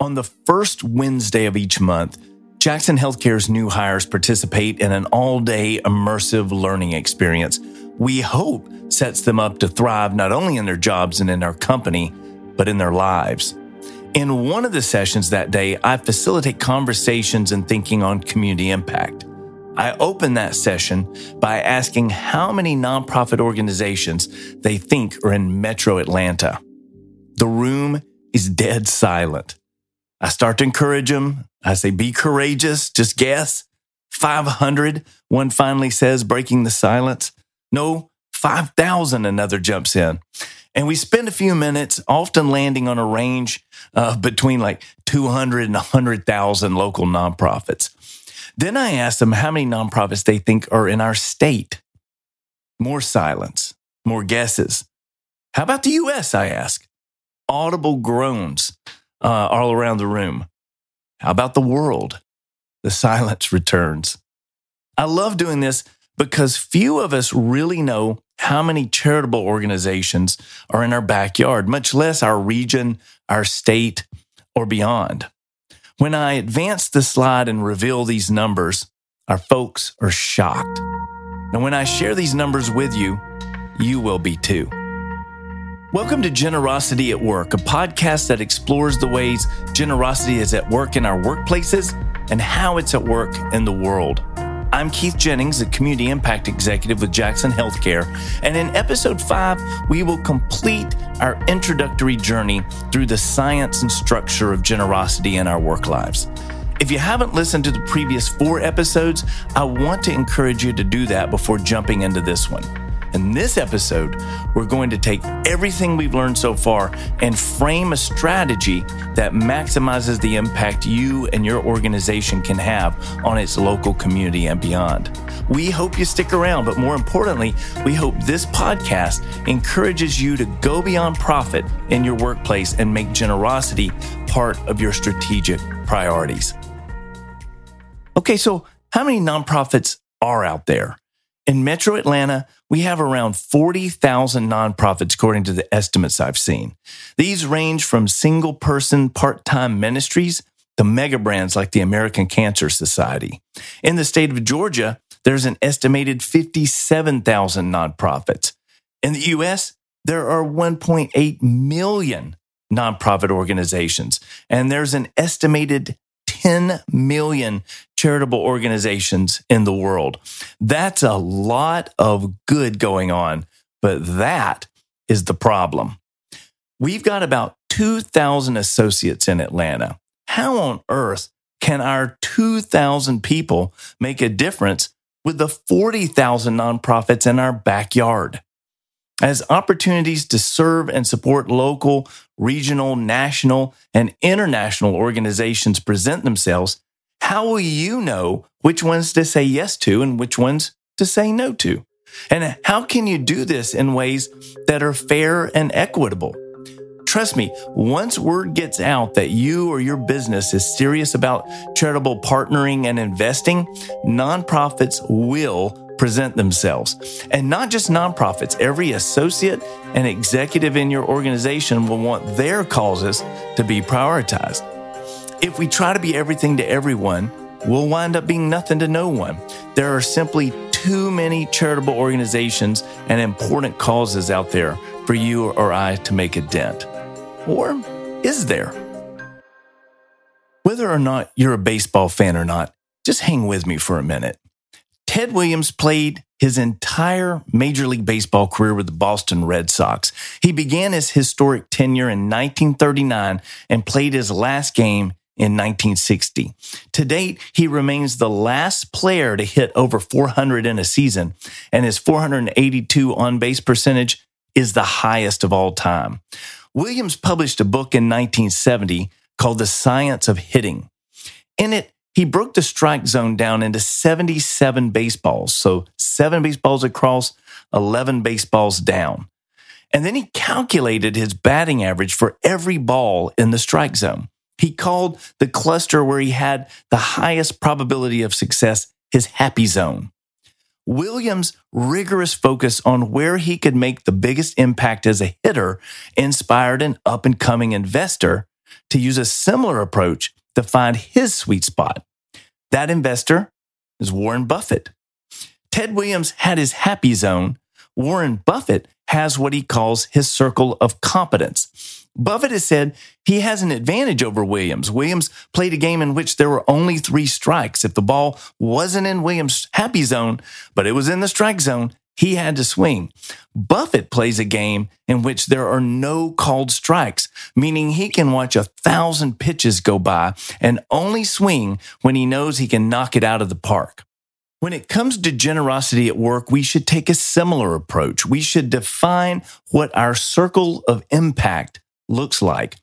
On 0.00 0.14
the 0.14 0.24
first 0.24 0.82
Wednesday 0.82 1.46
of 1.46 1.56
each 1.56 1.80
month, 1.80 2.18
Jackson 2.58 2.96
Healthcare's 2.96 3.50
new 3.50 3.68
hires 3.68 4.06
participate 4.06 4.80
in 4.80 4.92
an 4.92 5.06
all 5.06 5.40
day 5.40 5.80
immersive 5.84 6.50
learning 6.50 6.92
experience 6.92 7.60
we 8.00 8.22
hope 8.22 8.66
sets 8.90 9.20
them 9.20 9.38
up 9.38 9.58
to 9.58 9.68
thrive 9.68 10.16
not 10.16 10.32
only 10.32 10.56
in 10.56 10.64
their 10.64 10.76
jobs 10.76 11.20
and 11.20 11.28
in 11.28 11.42
our 11.42 11.52
company, 11.52 12.10
but 12.56 12.66
in 12.66 12.78
their 12.78 12.92
lives. 12.92 13.54
In 14.14 14.48
one 14.48 14.64
of 14.64 14.72
the 14.72 14.80
sessions 14.80 15.28
that 15.30 15.50
day, 15.50 15.78
I 15.84 15.98
facilitate 15.98 16.58
conversations 16.58 17.52
and 17.52 17.68
thinking 17.68 18.02
on 18.02 18.20
community 18.20 18.70
impact. 18.70 19.26
I 19.76 19.92
open 20.00 20.32
that 20.34 20.56
session 20.56 21.14
by 21.40 21.60
asking 21.60 22.08
how 22.08 22.52
many 22.52 22.74
nonprofit 22.74 23.38
organizations 23.38 24.28
they 24.56 24.78
think 24.78 25.22
are 25.22 25.34
in 25.34 25.60
metro 25.60 25.98
Atlanta. 25.98 26.58
The 27.34 27.46
room 27.46 28.00
is 28.32 28.48
dead 28.48 28.88
silent. 28.88 29.56
I 30.20 30.28
start 30.28 30.58
to 30.58 30.64
encourage 30.64 31.10
them. 31.10 31.46
I 31.62 31.74
say, 31.74 31.90
be 31.90 32.12
courageous, 32.12 32.90
just 32.90 33.16
guess. 33.16 33.64
500, 34.10 35.04
one 35.28 35.50
finally 35.50 35.90
says, 35.90 36.24
breaking 36.24 36.64
the 36.64 36.70
silence. 36.70 37.32
No, 37.72 38.10
5,000, 38.34 39.24
another 39.24 39.58
jumps 39.58 39.96
in. 39.96 40.20
And 40.74 40.86
we 40.86 40.94
spend 40.94 41.26
a 41.26 41.32
few 41.32 41.54
minutes, 41.54 42.02
often 42.06 42.50
landing 42.50 42.86
on 42.86 42.98
a 42.98 43.06
range 43.06 43.64
of 43.94 44.20
between 44.20 44.60
like 44.60 44.82
200 45.06 45.64
and 45.64 45.74
100,000 45.74 46.74
local 46.74 47.06
nonprofits. 47.06 47.90
Then 48.56 48.76
I 48.76 48.92
ask 48.92 49.18
them 49.18 49.32
how 49.32 49.50
many 49.50 49.66
nonprofits 49.66 50.24
they 50.24 50.38
think 50.38 50.68
are 50.70 50.88
in 50.88 51.00
our 51.00 51.14
state. 51.14 51.80
More 52.78 53.00
silence, 53.00 53.74
more 54.04 54.22
guesses. 54.22 54.84
How 55.54 55.64
about 55.64 55.82
the 55.82 55.90
US? 55.90 56.34
I 56.34 56.48
ask. 56.48 56.86
Audible 57.48 57.96
groans 57.96 58.76
uh, 59.20 59.48
all 59.50 59.72
around 59.72 59.98
the 59.98 60.06
room. 60.06 60.46
How 61.20 61.30
about 61.30 61.54
the 61.54 61.60
world? 61.60 62.20
The 62.82 62.90
silence 62.90 63.52
returns. 63.52 64.18
I 64.96 65.04
love 65.04 65.36
doing 65.36 65.60
this 65.60 65.84
because 66.16 66.56
few 66.56 66.98
of 66.98 67.12
us 67.12 67.32
really 67.32 67.82
know 67.82 68.18
how 68.38 68.62
many 68.62 68.86
charitable 68.86 69.40
organizations 69.40 70.38
are 70.70 70.82
in 70.82 70.92
our 70.92 71.02
backyard, 71.02 71.68
much 71.68 71.92
less 71.92 72.22
our 72.22 72.38
region, 72.38 72.98
our 73.28 73.44
state, 73.44 74.06
or 74.54 74.64
beyond. 74.64 75.26
When 75.98 76.14
I 76.14 76.32
advance 76.32 76.88
the 76.88 77.02
slide 77.02 77.48
and 77.48 77.62
reveal 77.62 78.04
these 78.06 78.30
numbers, 78.30 78.90
our 79.28 79.38
folks 79.38 79.94
are 80.00 80.10
shocked. 80.10 80.80
And 81.52 81.62
when 81.62 81.74
I 81.74 81.84
share 81.84 82.14
these 82.14 82.34
numbers 82.34 82.70
with 82.70 82.94
you, 82.94 83.20
you 83.78 84.00
will 84.00 84.18
be 84.18 84.36
too. 84.36 84.79
Welcome 85.92 86.22
to 86.22 86.30
Generosity 86.30 87.10
at 87.10 87.20
Work, 87.20 87.52
a 87.52 87.56
podcast 87.56 88.28
that 88.28 88.40
explores 88.40 88.96
the 88.96 89.08
ways 89.08 89.44
generosity 89.72 90.38
is 90.38 90.54
at 90.54 90.70
work 90.70 90.94
in 90.94 91.04
our 91.04 91.20
workplaces 91.20 91.94
and 92.30 92.40
how 92.40 92.76
it's 92.76 92.94
at 92.94 93.02
work 93.02 93.34
in 93.52 93.64
the 93.64 93.72
world. 93.72 94.22
I'm 94.72 94.88
Keith 94.90 95.16
Jennings, 95.16 95.60
a 95.60 95.66
community 95.66 96.10
impact 96.10 96.46
executive 96.46 97.00
with 97.00 97.10
Jackson 97.10 97.50
Healthcare, 97.50 98.06
and 98.44 98.56
in 98.56 98.68
episode 98.76 99.20
five, 99.20 99.60
we 99.88 100.04
will 100.04 100.18
complete 100.18 100.94
our 101.20 101.44
introductory 101.46 102.14
journey 102.14 102.62
through 102.92 103.06
the 103.06 103.18
science 103.18 103.82
and 103.82 103.90
structure 103.90 104.52
of 104.52 104.62
generosity 104.62 105.38
in 105.38 105.48
our 105.48 105.58
work 105.58 105.88
lives. 105.88 106.30
If 106.78 106.92
you 106.92 107.00
haven't 107.00 107.34
listened 107.34 107.64
to 107.64 107.72
the 107.72 107.80
previous 107.80 108.28
four 108.28 108.60
episodes, 108.60 109.24
I 109.56 109.64
want 109.64 110.04
to 110.04 110.12
encourage 110.12 110.64
you 110.64 110.72
to 110.72 110.84
do 110.84 111.06
that 111.06 111.32
before 111.32 111.58
jumping 111.58 112.02
into 112.02 112.20
this 112.20 112.48
one. 112.48 112.89
In 113.12 113.32
this 113.32 113.58
episode, 113.58 114.22
we're 114.54 114.66
going 114.66 114.88
to 114.90 114.98
take 114.98 115.24
everything 115.44 115.96
we've 115.96 116.14
learned 116.14 116.38
so 116.38 116.54
far 116.54 116.94
and 117.20 117.36
frame 117.36 117.92
a 117.92 117.96
strategy 117.96 118.80
that 119.14 119.32
maximizes 119.32 120.20
the 120.20 120.36
impact 120.36 120.86
you 120.86 121.26
and 121.32 121.44
your 121.44 121.60
organization 121.64 122.40
can 122.40 122.56
have 122.56 122.94
on 123.24 123.36
its 123.36 123.58
local 123.58 123.92
community 123.94 124.46
and 124.46 124.60
beyond. 124.60 125.10
We 125.48 125.70
hope 125.70 125.98
you 125.98 126.04
stick 126.04 126.32
around, 126.32 126.66
but 126.66 126.78
more 126.78 126.94
importantly, 126.94 127.52
we 127.84 127.94
hope 127.94 128.14
this 128.20 128.46
podcast 128.46 129.24
encourages 129.48 130.22
you 130.22 130.36
to 130.36 130.44
go 130.60 130.80
beyond 130.80 131.16
profit 131.16 131.64
in 131.88 132.04
your 132.04 132.14
workplace 132.14 132.74
and 132.74 132.94
make 132.94 133.10
generosity 133.10 133.90
part 134.28 134.56
of 134.68 134.80
your 134.80 134.92
strategic 134.92 135.58
priorities. 135.84 136.54
Okay, 138.16 138.36
so 138.36 138.64
how 138.90 139.02
many 139.02 139.18
nonprofits 139.18 139.98
are 140.22 140.44
out 140.44 140.66
there? 140.66 140.99
In 141.50 141.64
metro 141.64 141.96
Atlanta, 141.96 142.46
we 142.68 142.82
have 142.82 143.00
around 143.00 143.36
40,000 143.36 144.48
nonprofits, 144.48 145.14
according 145.14 145.42
to 145.42 145.52
the 145.52 145.74
estimates 145.74 146.20
I've 146.20 146.38
seen. 146.38 146.76
These 147.16 147.44
range 147.44 147.84
from 147.84 148.06
single 148.06 148.54
person 148.54 149.08
part 149.08 149.44
time 149.44 149.80
ministries 149.80 150.44
to 150.76 150.84
mega 150.84 151.18
brands 151.18 151.56
like 151.56 151.72
the 151.72 151.80
American 151.80 152.26
Cancer 152.26 152.70
Society. 152.70 153.42
In 153.82 153.96
the 153.96 154.04
state 154.04 154.30
of 154.30 154.44
Georgia, 154.44 155.00
there's 155.24 155.44
an 155.44 155.58
estimated 155.60 156.22
57,000 156.22 157.72
nonprofits. 157.72 158.52
In 159.02 159.12
the 159.12 159.30
US, 159.30 159.72
there 160.04 160.30
are 160.30 160.44
1.8 160.44 161.42
million 161.42 162.36
nonprofit 162.72 163.32
organizations, 163.32 164.20
and 164.48 164.70
there's 164.70 164.94
an 164.94 165.08
estimated 165.16 165.98
10 166.40 166.80
million 166.90 167.62
charitable 167.96 168.38
organizations 168.38 169.42
in 169.50 169.64
the 169.64 169.74
world. 169.74 170.18
That's 170.60 171.02
a 171.02 171.14
lot 171.14 171.92
of 171.98 172.34
good 172.46 172.78
going 172.78 173.10
on, 173.10 173.44
but 173.82 174.06
that 174.16 174.66
is 175.08 175.24
the 175.24 175.34
problem. 175.34 175.98
We've 176.78 177.02
got 177.02 177.22
about 177.22 177.56
2,000 177.68 178.56
associates 178.56 179.28
in 179.28 179.40
Atlanta. 179.40 179.98
How 180.28 180.56
on 180.58 180.80
earth 180.88 181.28
can 181.60 181.82
our 181.82 182.16
2,000 182.22 183.22
people 183.22 183.74
make 184.00 184.22
a 184.22 184.30
difference 184.30 184.94
with 185.24 185.36
the 185.36 185.48
40,000 185.48 186.56
nonprofits 186.56 187.28
in 187.28 187.38
our 187.38 187.52
backyard? 187.52 188.40
As 189.20 189.42
opportunities 189.50 190.26
to 190.28 190.38
serve 190.38 190.88
and 190.88 191.06
support 191.06 191.50
local, 191.50 192.08
regional, 192.38 192.96
national, 192.96 193.74
and 193.92 194.14
international 194.22 194.94
organizations 194.94 195.78
present 195.78 196.24
themselves, 196.24 196.80
how 197.20 197.46
will 197.46 197.60
you 197.60 198.00
know 198.00 198.46
which 198.62 198.82
ones 198.82 199.12
to 199.12 199.24
say 199.24 199.42
yes 199.42 199.76
to 199.78 200.02
and 200.02 200.18
which 200.18 200.38
ones 200.38 200.72
to 200.96 201.04
say 201.04 201.32
no 201.32 201.52
to? 201.54 201.84
And 202.30 202.56
how 202.64 202.84
can 202.84 203.06
you 203.06 203.18
do 203.18 203.44
this 203.44 203.74
in 203.74 203.94
ways 203.94 204.28
that 204.66 204.82
are 204.82 204.94
fair 204.94 205.50
and 205.54 205.70
equitable? 205.74 206.34
Trust 207.06 207.36
me, 207.36 207.52
once 207.70 208.18
word 208.18 208.54
gets 208.54 208.80
out 208.80 209.14
that 209.14 209.30
you 209.30 209.68
or 209.68 209.80
your 209.80 209.96
business 209.96 210.54
is 210.54 210.76
serious 210.78 211.14
about 211.14 211.44
charitable 211.76 212.20
partnering 212.20 212.86
and 212.86 212.98
investing, 212.98 213.66
nonprofits 214.06 215.00
will 215.08 215.89
present 216.00 216.34
themselves. 216.34 217.26
And 217.30 217.50
not 217.50 217.68
just 217.68 217.90
nonprofits, 217.90 218.58
every 218.58 218.92
associate 218.92 219.62
and 219.92 220.06
executive 220.06 220.74
in 220.74 220.90
your 220.90 221.04
organization 221.04 221.86
will 221.86 221.98
want 221.98 222.38
their 222.38 222.64
causes 222.64 223.22
to 223.56 223.64
be 223.64 223.82
prioritized. 223.82 224.64
If 225.42 225.58
we 225.58 225.68
try 225.68 225.92
to 225.92 225.98
be 225.98 226.16
everything 226.16 226.56
to 226.56 226.66
everyone, 226.66 227.30
we'll 227.66 227.86
wind 227.86 228.16
up 228.16 228.26
being 228.26 228.48
nothing 228.48 228.78
to 228.78 228.88
no 228.88 229.10
one. 229.10 229.36
There 229.74 229.94
are 229.94 230.00
simply 230.00 230.54
too 230.70 231.10
many 231.10 231.44
charitable 231.44 231.92
organizations 231.92 232.82
and 233.08 233.20
important 233.20 233.76
causes 233.76 234.30
out 234.30 234.52
there 234.52 234.76
for 235.04 235.12
you 235.12 235.50
or 235.50 235.70
I 235.70 235.96
to 235.96 236.14
make 236.14 236.36
a 236.36 236.40
dent. 236.40 236.86
Or 237.46 237.78
is 238.22 238.46
there? 238.46 238.72
Whether 240.62 240.90
or 240.90 240.98
not 240.98 241.30
you're 241.36 241.52
a 241.52 241.58
baseball 241.58 242.08
fan 242.08 242.38
or 242.38 242.46
not, 242.46 242.74
just 243.04 243.20
hang 243.20 243.46
with 243.46 243.66
me 243.66 243.76
for 243.76 243.98
a 243.98 244.02
minute. 244.02 244.38
Ted 245.10 245.32
Williams 245.32 245.72
played 245.72 246.22
his 246.38 246.56
entire 246.56 247.42
Major 247.52 247.88
League 247.88 248.04
Baseball 248.04 248.46
career 248.46 248.72
with 248.72 248.86
the 248.86 248.92
Boston 248.92 249.44
Red 249.44 249.68
Sox. 249.68 250.12
He 250.40 250.52
began 250.52 250.92
his 250.92 251.10
historic 251.10 251.68
tenure 251.68 252.08
in 252.08 252.30
1939 252.30 253.42
and 253.68 253.84
played 253.84 254.14
his 254.14 254.30
last 254.30 254.72
game 254.72 255.14
in 255.36 255.56
1960. 255.56 256.54
To 256.92 257.04
date, 257.04 257.40
he 257.52 257.66
remains 257.66 258.18
the 258.18 258.30
last 258.30 258.92
player 258.92 259.36
to 259.36 259.42
hit 259.42 259.72
over 259.74 259.98
400 259.98 260.64
in 260.64 260.78
a 260.78 260.84
season, 260.84 261.34
and 261.72 261.84
his 261.84 261.98
482 261.98 263.12
on 263.12 263.40
base 263.40 263.58
percentage 263.58 264.24
is 264.54 264.74
the 264.74 265.02
highest 265.02 265.42
of 265.42 265.52
all 265.52 265.72
time. 265.72 266.20
Williams 266.72 267.16
published 267.16 267.60
a 267.60 267.64
book 267.64 267.96
in 267.96 268.04
1970 268.08 269.10
called 269.38 269.58
The 269.58 269.66
Science 269.66 270.28
of 270.28 270.38
Hitting. 270.38 270.88
In 271.58 271.72
it, 271.72 271.90
he 272.14 272.24
broke 272.24 272.54
the 272.54 272.62
strike 272.62 273.06
zone 273.06 273.36
down 273.36 273.62
into 273.62 273.80
77 273.80 274.90
baseballs. 274.90 275.54
So 275.54 275.84
seven 275.98 276.42
baseballs 276.42 276.84
across, 276.84 277.34
11 277.72 278.22
baseballs 278.22 278.78
down. 278.78 279.28
And 279.92 280.04
then 280.04 280.14
he 280.14 280.26
calculated 280.32 281.16
his 281.16 281.34
batting 281.34 281.82
average 281.82 282.14
for 282.14 282.36
every 282.44 282.78
ball 282.78 283.32
in 283.36 283.50
the 283.50 283.58
strike 283.58 283.96
zone. 283.96 284.28
He 284.58 284.72
called 284.72 285.18
the 285.38 285.48
cluster 285.48 286.04
where 286.04 286.20
he 286.20 286.30
had 286.30 286.68
the 286.90 286.96
highest 286.96 287.60
probability 287.60 288.22
of 288.22 288.34
success 288.34 288.88
his 289.10 289.26
happy 289.26 289.66
zone. 289.66 290.12
Williams' 290.86 291.52
rigorous 291.72 292.34
focus 292.34 292.80
on 292.84 293.10
where 293.10 293.36
he 293.36 293.58
could 293.58 293.76
make 293.76 294.04
the 294.04 294.12
biggest 294.12 294.58
impact 294.58 295.06
as 295.06 295.20
a 295.20 295.36
hitter 295.42 295.78
inspired 296.16 296.82
an 296.82 296.98
up 297.06 297.26
and 297.26 297.38
coming 297.38 297.72
investor 297.72 298.46
to 298.88 298.98
use 298.98 299.18
a 299.18 299.24
similar 299.24 299.80
approach 299.80 300.34
to 300.54 300.62
find 300.62 300.96
his 300.96 301.34
sweet 301.34 301.64
spot. 301.64 302.04
That 302.70 302.90
investor 302.90 303.50
is 303.98 304.12
Warren 304.12 304.46
Buffett. 304.46 304.90
Ted 305.70 305.94
Williams 305.94 306.32
had 306.38 306.58
his 306.58 306.72
happy 306.72 307.14
zone. 307.14 307.58
Warren 307.96 308.42
Buffett 308.44 308.88
has 309.08 309.38
what 309.38 309.52
he 309.52 309.62
calls 309.62 310.06
his 310.06 310.30
circle 310.30 310.76
of 310.80 311.00
competence. 311.00 312.06
Buffett 312.16 312.50
has 312.50 312.64
said 312.64 312.94
he 313.24 313.40
has 313.40 313.62
an 313.62 313.70
advantage 313.70 314.22
over 314.22 314.44
Williams. 314.44 314.90
Williams 314.90 315.30
played 315.52 315.72
a 315.72 315.76
game 315.76 316.02
in 316.02 316.14
which 316.14 316.36
there 316.36 316.50
were 316.50 316.68
only 316.68 316.98
three 316.98 317.26
strikes. 317.26 317.84
If 317.84 317.94
the 317.94 318.02
ball 318.02 318.38
wasn't 318.58 319.06
in 319.06 319.22
Williams' 319.22 319.68
happy 319.72 320.02
zone, 320.02 320.40
but 320.74 320.86
it 320.86 320.92
was 320.92 321.08
in 321.08 321.20
the 321.20 321.28
strike 321.28 321.60
zone, 321.60 321.92
he 322.20 322.34
had 322.34 322.54
to 322.56 322.64
swing. 322.64 323.10
Buffett 323.54 324.10
plays 324.10 324.38
a 324.38 324.44
game 324.44 324.90
in 325.08 325.22
which 325.22 325.46
there 325.46 325.66
are 325.68 325.80
no 325.80 326.32
called 326.32 326.70
strikes, 326.70 327.28
meaning 327.56 327.92
he 327.92 328.10
can 328.10 328.30
watch 328.30 328.56
a 328.56 328.64
thousand 328.64 329.38
pitches 329.38 329.80
go 329.80 329.98
by 329.98 330.34
and 330.60 330.80
only 330.90 331.24
swing 331.24 331.78
when 332.02 332.16
he 332.16 332.26
knows 332.26 332.58
he 332.58 332.68
can 332.68 332.90
knock 332.90 333.16
it 333.16 333.24
out 333.24 333.40
of 333.40 333.48
the 333.48 333.54
park. 333.54 334.04
When 334.58 334.74
it 334.74 334.86
comes 334.86 335.16
to 335.16 335.32
generosity 335.32 336.08
at 336.08 336.18
work, 336.18 336.50
we 336.50 336.60
should 336.60 336.86
take 336.86 337.08
a 337.08 337.14
similar 337.14 337.74
approach. 337.74 338.26
We 338.26 338.42
should 338.42 338.68
define 338.68 339.40
what 339.70 339.96
our 339.96 340.14
circle 340.14 340.84
of 340.86 341.02
impact 341.08 341.80
looks 342.06 342.42
like. 342.42 342.76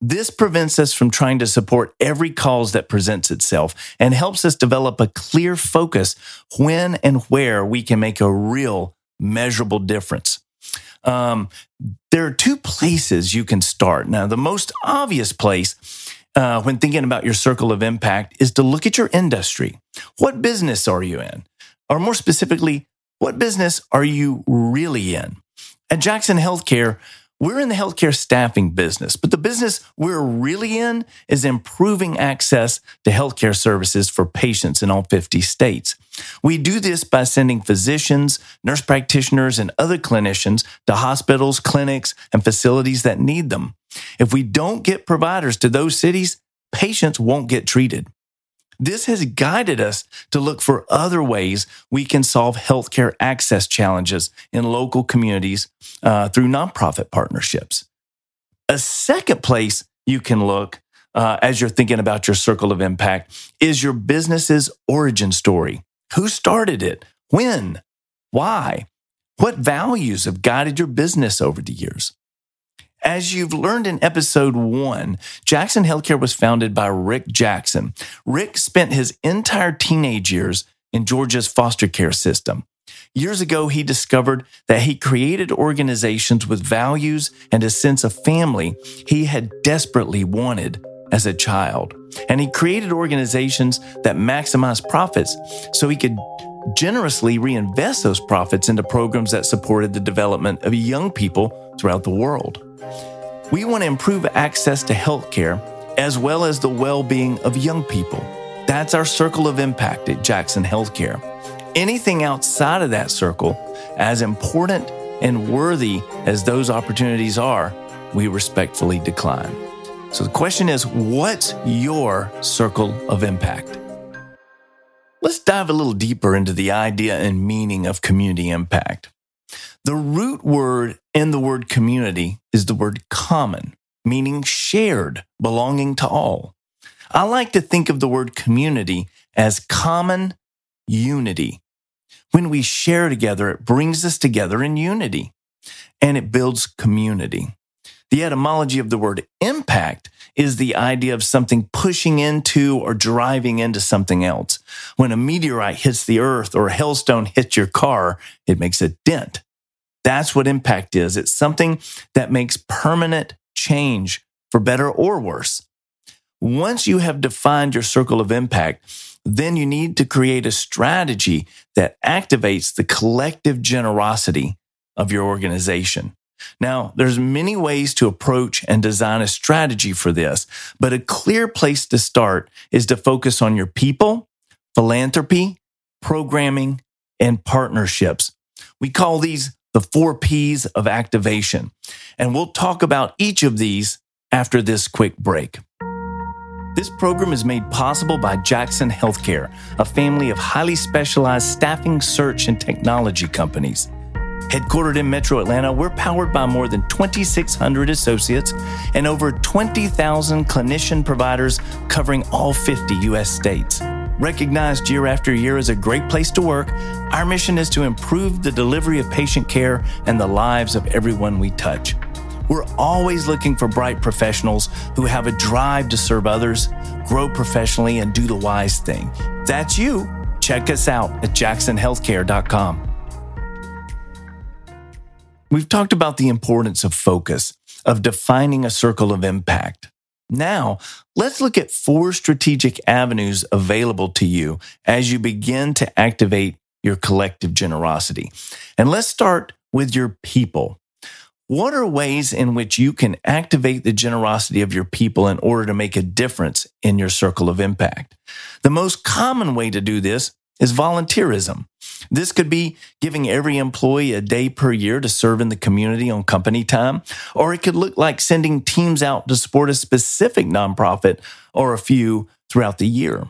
This 0.00 0.30
prevents 0.30 0.78
us 0.78 0.92
from 0.92 1.10
trying 1.10 1.38
to 1.40 1.46
support 1.46 1.94
every 2.00 2.30
cause 2.30 2.72
that 2.72 2.88
presents 2.88 3.30
itself 3.30 3.74
and 3.98 4.14
helps 4.14 4.44
us 4.44 4.54
develop 4.54 5.00
a 5.00 5.08
clear 5.08 5.56
focus 5.56 6.16
when 6.58 6.96
and 6.96 7.22
where 7.24 7.64
we 7.64 7.82
can 7.82 8.00
make 8.00 8.20
a 8.20 8.32
real 8.32 8.96
measurable 9.18 9.78
difference. 9.78 10.40
Um, 11.04 11.48
there 12.10 12.24
are 12.26 12.32
two 12.32 12.56
places 12.56 13.34
you 13.34 13.44
can 13.44 13.60
start. 13.60 14.08
Now, 14.08 14.26
the 14.26 14.36
most 14.36 14.72
obvious 14.84 15.32
place 15.32 15.76
uh, 16.34 16.62
when 16.62 16.78
thinking 16.78 17.04
about 17.04 17.24
your 17.24 17.34
circle 17.34 17.72
of 17.72 17.82
impact 17.82 18.36
is 18.40 18.52
to 18.52 18.62
look 18.62 18.86
at 18.86 18.98
your 18.98 19.10
industry. 19.12 19.78
What 20.18 20.42
business 20.42 20.88
are 20.88 21.02
you 21.02 21.20
in? 21.20 21.44
Or 21.88 22.00
more 22.00 22.14
specifically, 22.14 22.86
what 23.18 23.38
business 23.38 23.80
are 23.92 24.04
you 24.04 24.42
really 24.46 25.14
in? 25.14 25.36
At 25.90 26.00
Jackson 26.00 26.38
Healthcare, 26.38 26.98
we're 27.40 27.60
in 27.60 27.68
the 27.68 27.74
healthcare 27.74 28.14
staffing 28.14 28.70
business, 28.70 29.16
but 29.16 29.30
the 29.30 29.36
business 29.36 29.84
we're 29.96 30.22
really 30.22 30.78
in 30.78 31.04
is 31.28 31.44
improving 31.44 32.16
access 32.18 32.80
to 33.04 33.10
healthcare 33.10 33.56
services 33.56 34.08
for 34.08 34.24
patients 34.24 34.82
in 34.82 34.90
all 34.90 35.02
50 35.10 35.40
states. 35.40 35.96
We 36.42 36.58
do 36.58 36.78
this 36.78 37.02
by 37.02 37.24
sending 37.24 37.60
physicians, 37.60 38.38
nurse 38.62 38.80
practitioners, 38.80 39.58
and 39.58 39.72
other 39.78 39.98
clinicians 39.98 40.64
to 40.86 40.94
hospitals, 40.94 41.60
clinics, 41.60 42.14
and 42.32 42.44
facilities 42.44 43.02
that 43.02 43.18
need 43.18 43.50
them. 43.50 43.74
If 44.18 44.32
we 44.32 44.42
don't 44.42 44.84
get 44.84 45.06
providers 45.06 45.56
to 45.58 45.68
those 45.68 45.98
cities, 45.98 46.40
patients 46.72 47.18
won't 47.18 47.48
get 47.48 47.66
treated. 47.66 48.08
This 48.78 49.06
has 49.06 49.24
guided 49.24 49.80
us 49.80 50.04
to 50.30 50.40
look 50.40 50.60
for 50.60 50.86
other 50.90 51.22
ways 51.22 51.66
we 51.90 52.04
can 52.04 52.22
solve 52.22 52.56
healthcare 52.56 53.14
access 53.20 53.66
challenges 53.66 54.30
in 54.52 54.64
local 54.64 55.04
communities 55.04 55.68
uh, 56.02 56.28
through 56.28 56.48
nonprofit 56.48 57.10
partnerships. 57.10 57.86
A 58.68 58.78
second 58.78 59.42
place 59.42 59.84
you 60.06 60.20
can 60.20 60.46
look 60.46 60.80
uh, 61.14 61.38
as 61.42 61.60
you're 61.60 61.70
thinking 61.70 61.98
about 61.98 62.26
your 62.26 62.34
circle 62.34 62.72
of 62.72 62.80
impact 62.80 63.54
is 63.60 63.82
your 63.82 63.92
business's 63.92 64.70
origin 64.88 65.32
story. 65.32 65.82
Who 66.14 66.28
started 66.28 66.82
it? 66.82 67.04
When? 67.30 67.82
Why? 68.30 68.86
What 69.36 69.56
values 69.56 70.24
have 70.24 70.42
guided 70.42 70.78
your 70.78 70.88
business 70.88 71.40
over 71.40 71.60
the 71.60 71.72
years? 71.72 72.12
As 73.04 73.34
you've 73.34 73.52
learned 73.52 73.86
in 73.86 74.02
episode 74.02 74.56
one, 74.56 75.18
Jackson 75.44 75.84
Healthcare 75.84 76.18
was 76.18 76.32
founded 76.32 76.72
by 76.72 76.86
Rick 76.86 77.28
Jackson. 77.28 77.92
Rick 78.24 78.56
spent 78.56 78.94
his 78.94 79.18
entire 79.22 79.72
teenage 79.72 80.32
years 80.32 80.64
in 80.90 81.04
Georgia's 81.04 81.46
foster 81.46 81.86
care 81.86 82.12
system. 82.12 82.64
Years 83.14 83.42
ago, 83.42 83.68
he 83.68 83.82
discovered 83.82 84.46
that 84.68 84.82
he 84.82 84.94
created 84.94 85.52
organizations 85.52 86.46
with 86.46 86.64
values 86.64 87.30
and 87.52 87.62
a 87.62 87.68
sense 87.68 88.04
of 88.04 88.24
family 88.24 88.74
he 89.06 89.26
had 89.26 89.52
desperately 89.62 90.24
wanted 90.24 90.82
as 91.12 91.26
a 91.26 91.34
child. 91.34 91.94
And 92.30 92.40
he 92.40 92.50
created 92.50 92.90
organizations 92.90 93.80
that 94.02 94.16
maximize 94.16 94.82
profits 94.88 95.36
so 95.74 95.90
he 95.90 95.96
could 95.96 96.16
generously 96.72 97.36
reinvest 97.36 98.02
those 98.02 98.20
profits 98.20 98.70
into 98.70 98.82
programs 98.82 99.30
that 99.32 99.44
supported 99.44 99.92
the 99.92 100.00
development 100.00 100.62
of 100.62 100.74
young 100.74 101.10
people 101.10 101.63
throughout 101.78 102.02
the 102.02 102.10
world. 102.10 102.62
We 103.52 103.64
want 103.64 103.82
to 103.82 103.86
improve 103.86 104.26
access 104.26 104.82
to 104.84 104.94
healthcare 104.94 105.60
as 105.98 106.18
well 106.18 106.44
as 106.44 106.60
the 106.60 106.68
well 106.68 107.02
being 107.02 107.38
of 107.40 107.56
young 107.56 107.84
people. 107.84 108.20
That's 108.66 108.94
our 108.94 109.04
circle 109.04 109.46
of 109.46 109.58
impact 109.58 110.08
at 110.08 110.24
Jackson 110.24 110.64
Healthcare. 110.64 111.20
Anything 111.74 112.22
outside 112.22 112.82
of 112.82 112.90
that 112.90 113.10
circle, 113.10 113.56
as 113.96 114.22
important 114.22 114.90
and 115.22 115.48
worthy 115.48 116.00
as 116.26 116.44
those 116.44 116.70
opportunities 116.70 117.38
are, 117.38 117.72
we 118.14 118.28
respectfully 118.28 118.98
decline. 118.98 119.54
So 120.12 120.24
the 120.24 120.30
question 120.30 120.68
is 120.68 120.86
what's 120.86 121.54
your 121.66 122.30
circle 122.40 122.94
of 123.10 123.22
impact? 123.22 123.78
Let's 125.20 125.38
dive 125.38 125.70
a 125.70 125.72
little 125.72 125.94
deeper 125.94 126.36
into 126.36 126.52
the 126.52 126.70
idea 126.70 127.18
and 127.18 127.46
meaning 127.46 127.86
of 127.86 128.02
community 128.02 128.50
impact. 128.50 129.10
The 129.84 129.94
root 129.94 130.42
word 130.42 130.98
in 131.12 131.30
the 131.30 131.38
word 131.38 131.68
community 131.68 132.38
is 132.54 132.64
the 132.64 132.74
word 132.74 133.06
common, 133.10 133.74
meaning 134.02 134.42
shared, 134.42 135.24
belonging 135.42 135.94
to 135.96 136.08
all. 136.08 136.54
I 137.10 137.24
like 137.24 137.52
to 137.52 137.60
think 137.60 137.90
of 137.90 138.00
the 138.00 138.08
word 138.08 138.34
community 138.34 139.08
as 139.36 139.60
common 139.60 140.34
unity. 140.86 141.60
When 142.30 142.48
we 142.48 142.62
share 142.62 143.10
together, 143.10 143.50
it 143.50 143.66
brings 143.66 144.06
us 144.06 144.16
together 144.16 144.62
in 144.62 144.78
unity 144.78 145.32
and 146.00 146.16
it 146.16 146.32
builds 146.32 146.66
community. 146.66 147.54
The 148.10 148.24
etymology 148.24 148.78
of 148.78 148.88
the 148.88 148.98
word 148.98 149.26
impact 149.42 150.08
is 150.34 150.56
the 150.56 150.74
idea 150.76 151.12
of 151.12 151.22
something 151.22 151.68
pushing 151.74 152.20
into 152.20 152.78
or 152.78 152.94
driving 152.94 153.58
into 153.58 153.80
something 153.80 154.24
else. 154.24 154.60
When 154.96 155.12
a 155.12 155.16
meteorite 155.18 155.76
hits 155.76 156.06
the 156.06 156.20
earth 156.20 156.54
or 156.54 156.68
a 156.68 156.72
hailstone 156.72 157.26
hits 157.26 157.58
your 157.58 157.66
car, 157.66 158.18
it 158.46 158.58
makes 158.58 158.80
a 158.80 158.88
dent. 159.04 159.42
That's 160.04 160.34
what 160.34 160.46
impact 160.46 160.94
is. 160.94 161.16
It's 161.16 161.34
something 161.34 161.80
that 162.14 162.30
makes 162.30 162.56
permanent 162.56 163.34
change 163.56 164.24
for 164.50 164.60
better 164.60 164.88
or 164.88 165.20
worse. 165.20 165.66
Once 166.40 166.86
you 166.86 166.98
have 166.98 167.20
defined 167.20 167.74
your 167.74 167.82
circle 167.82 168.20
of 168.20 168.30
impact, 168.30 168.84
then 169.24 169.56
you 169.56 169.64
need 169.64 169.96
to 169.96 170.04
create 170.04 170.44
a 170.44 170.52
strategy 170.52 171.46
that 171.74 171.96
activates 172.02 172.74
the 172.74 172.84
collective 172.84 173.62
generosity 173.62 174.58
of 174.96 175.10
your 175.10 175.24
organization. 175.24 176.14
Now, 176.60 176.92
there's 176.96 177.18
many 177.18 177.56
ways 177.56 177.94
to 177.94 178.06
approach 178.06 178.64
and 178.68 178.82
design 178.82 179.22
a 179.22 179.26
strategy 179.26 179.92
for 179.92 180.12
this, 180.12 180.46
but 180.78 180.92
a 180.92 180.98
clear 180.98 181.48
place 181.48 181.86
to 181.86 181.98
start 181.98 182.50
is 182.70 182.84
to 182.86 182.96
focus 182.96 183.40
on 183.40 183.56
your 183.56 183.66
people, 183.66 184.28
philanthropy, 184.74 185.56
programming, 186.02 186.82
and 187.18 187.42
partnerships. 187.44 188.32
We 188.78 188.90
call 188.90 189.18
these 189.18 189.56
the 189.74 189.80
four 189.80 190.14
P's 190.14 190.64
of 190.66 190.86
activation. 190.86 191.70
And 192.16 192.34
we'll 192.34 192.52
talk 192.52 192.82
about 192.82 193.14
each 193.18 193.42
of 193.42 193.58
these 193.58 193.98
after 194.32 194.62
this 194.62 194.88
quick 194.88 195.18
break. 195.18 195.58
This 196.76 196.90
program 196.98 197.32
is 197.32 197.44
made 197.44 197.70
possible 197.70 198.18
by 198.18 198.36
Jackson 198.38 198.90
Healthcare, 198.90 199.52
a 199.78 199.84
family 199.84 200.30
of 200.30 200.38
highly 200.38 200.74
specialized 200.74 201.46
staffing, 201.46 202.00
search, 202.00 202.48
and 202.48 202.60
technology 202.60 203.28
companies. 203.28 203.90
Headquartered 204.50 204.96
in 204.96 205.08
Metro 205.08 205.40
Atlanta, 205.40 205.72
we're 205.72 205.90
powered 205.90 206.32
by 206.32 206.46
more 206.46 206.68
than 206.68 206.86
2,600 206.88 207.90
associates 207.90 208.52
and 208.94 209.06
over 209.06 209.32
20,000 209.32 210.46
clinician 210.46 211.04
providers 211.04 211.60
covering 211.88 212.24
all 212.30 212.52
50 212.52 212.94
U.S. 212.94 213.30
states. 213.30 213.80
Recognized 214.18 214.88
year 214.88 215.06
after 215.06 215.34
year 215.34 215.58
as 215.58 215.70
a 215.70 215.74
great 215.74 216.08
place 216.08 216.30
to 216.32 216.42
work, 216.42 216.72
our 217.12 217.24
mission 217.24 217.58
is 217.58 217.68
to 217.70 217.82
improve 217.82 218.42
the 218.42 218.52
delivery 218.52 219.00
of 219.00 219.10
patient 219.10 219.48
care 219.48 219.84
and 220.06 220.20
the 220.20 220.26
lives 220.26 220.76
of 220.76 220.86
everyone 220.88 221.40
we 221.40 221.50
touch. 221.50 221.96
We're 222.48 222.66
always 222.78 223.26
looking 223.26 223.56
for 223.56 223.66
bright 223.66 224.02
professionals 224.02 224.68
who 224.94 225.06
have 225.06 225.26
a 225.26 225.32
drive 225.32 225.88
to 225.88 225.96
serve 225.96 226.26
others, 226.26 226.68
grow 227.06 227.28
professionally, 227.28 227.98
and 227.98 228.12
do 228.12 228.26
the 228.26 228.36
wise 228.36 228.78
thing. 228.78 229.10
that's 229.46 229.78
you. 229.78 230.08
Check 230.40 230.68
us 230.70 230.88
out 230.88 231.10
at 231.24 231.30
jacksonhealthcare.com. 231.30 232.90
We've 235.50 235.68
talked 235.68 235.92
about 235.92 236.18
the 236.18 236.28
importance 236.28 236.84
of 236.84 236.92
focus, 236.92 237.54
of 237.86 238.02
defining 238.02 238.64
a 238.64 238.70
circle 238.70 239.12
of 239.12 239.24
impact. 239.24 239.90
Now, 240.30 240.78
let's 241.14 241.40
look 241.40 241.58
at 241.58 241.70
four 241.70 242.12
strategic 242.12 242.80
avenues 242.86 243.44
available 243.52 244.08
to 244.10 244.26
you 244.26 244.58
as 244.84 245.12
you 245.12 245.18
begin 245.18 245.74
to 245.74 245.98
activate 245.98 246.56
your 246.82 246.96
collective 246.96 247.54
generosity. 247.54 248.30
And 248.76 248.90
let's 248.90 249.08
start 249.08 249.52
with 249.72 249.94
your 249.94 250.18
people. 250.22 250.80
What 251.46 251.74
are 251.74 251.86
ways 251.86 252.32
in 252.32 252.54
which 252.54 252.78
you 252.78 252.94
can 252.94 253.16
activate 253.24 253.84
the 253.84 253.92
generosity 253.92 254.62
of 254.62 254.72
your 254.72 254.84
people 254.84 255.28
in 255.28 255.38
order 255.40 255.66
to 255.66 255.74
make 255.74 255.94
a 255.94 256.02
difference 256.02 256.66
in 256.82 256.98
your 256.98 257.10
circle 257.10 257.50
of 257.50 257.60
impact? 257.60 258.16
The 258.62 258.70
most 258.70 259.04
common 259.04 259.54
way 259.54 259.68
to 259.70 259.82
do 259.82 260.00
this 260.00 260.32
is 260.60 260.72
volunteerism. 260.72 261.66
This 262.10 262.32
could 262.32 262.50
be 262.50 262.76
giving 263.00 263.28
every 263.28 263.58
employee 263.58 264.12
a 264.12 264.20
day 264.20 264.48
per 264.48 264.72
year 264.72 265.00
to 265.00 265.08
serve 265.08 265.40
in 265.40 265.48
the 265.48 265.56
community 265.56 266.10
on 266.10 266.22
company 266.22 266.64
time, 266.64 267.02
or 267.34 267.54
it 267.54 267.62
could 267.62 267.74
look 267.74 267.96
like 267.96 268.20
sending 268.20 268.62
teams 268.62 269.02
out 269.02 269.26
to 269.28 269.36
support 269.36 269.70
a 269.70 269.74
specific 269.74 270.46
nonprofit 270.46 271.18
or 271.52 271.72
a 271.72 271.78
few 271.78 272.28
throughout 272.50 272.78
the 272.78 272.86
year. 272.86 273.28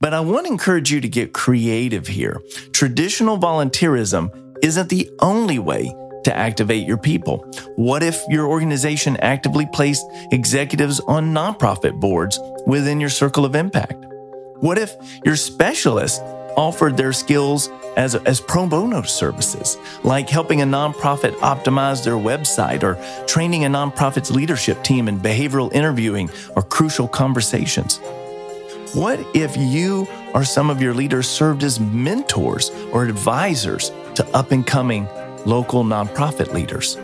But 0.00 0.14
I 0.14 0.20
want 0.20 0.46
to 0.46 0.52
encourage 0.52 0.92
you 0.92 1.00
to 1.00 1.08
get 1.08 1.32
creative 1.32 2.06
here. 2.06 2.40
Traditional 2.72 3.38
volunteerism 3.38 4.56
isn't 4.62 4.88
the 4.88 5.10
only 5.20 5.58
way 5.58 5.92
to 6.24 6.36
activate 6.36 6.86
your 6.86 6.98
people? 6.98 7.38
What 7.76 8.02
if 8.02 8.22
your 8.28 8.46
organization 8.46 9.16
actively 9.18 9.66
placed 9.72 10.04
executives 10.30 11.00
on 11.00 11.32
nonprofit 11.32 11.98
boards 12.00 12.38
within 12.66 13.00
your 13.00 13.08
circle 13.08 13.44
of 13.44 13.54
impact? 13.54 14.04
What 14.60 14.78
if 14.78 14.96
your 15.24 15.36
specialists 15.36 16.20
offered 16.58 16.98
their 16.98 17.14
skills 17.14 17.70
as, 17.96 18.14
as 18.14 18.40
pro 18.40 18.66
bono 18.66 19.00
services, 19.00 19.78
like 20.04 20.28
helping 20.28 20.60
a 20.60 20.66
nonprofit 20.66 21.32
optimize 21.36 22.04
their 22.04 22.14
website 22.14 22.82
or 22.82 22.98
training 23.26 23.64
a 23.64 23.68
nonprofit's 23.68 24.30
leadership 24.30 24.82
team 24.82 25.08
in 25.08 25.18
behavioral 25.18 25.72
interviewing 25.72 26.28
or 26.56 26.62
crucial 26.62 27.08
conversations? 27.08 27.98
What 28.92 29.20
if 29.34 29.56
you 29.56 30.06
or 30.34 30.44
some 30.44 30.68
of 30.68 30.82
your 30.82 30.92
leaders 30.94 31.28
served 31.28 31.62
as 31.62 31.80
mentors 31.80 32.70
or 32.92 33.04
advisors 33.04 33.90
to 34.14 34.26
up 34.34 34.52
and 34.52 34.66
coming 34.66 35.08
local 35.46 35.84
nonprofit 35.84 36.52
leaders. 36.52 36.98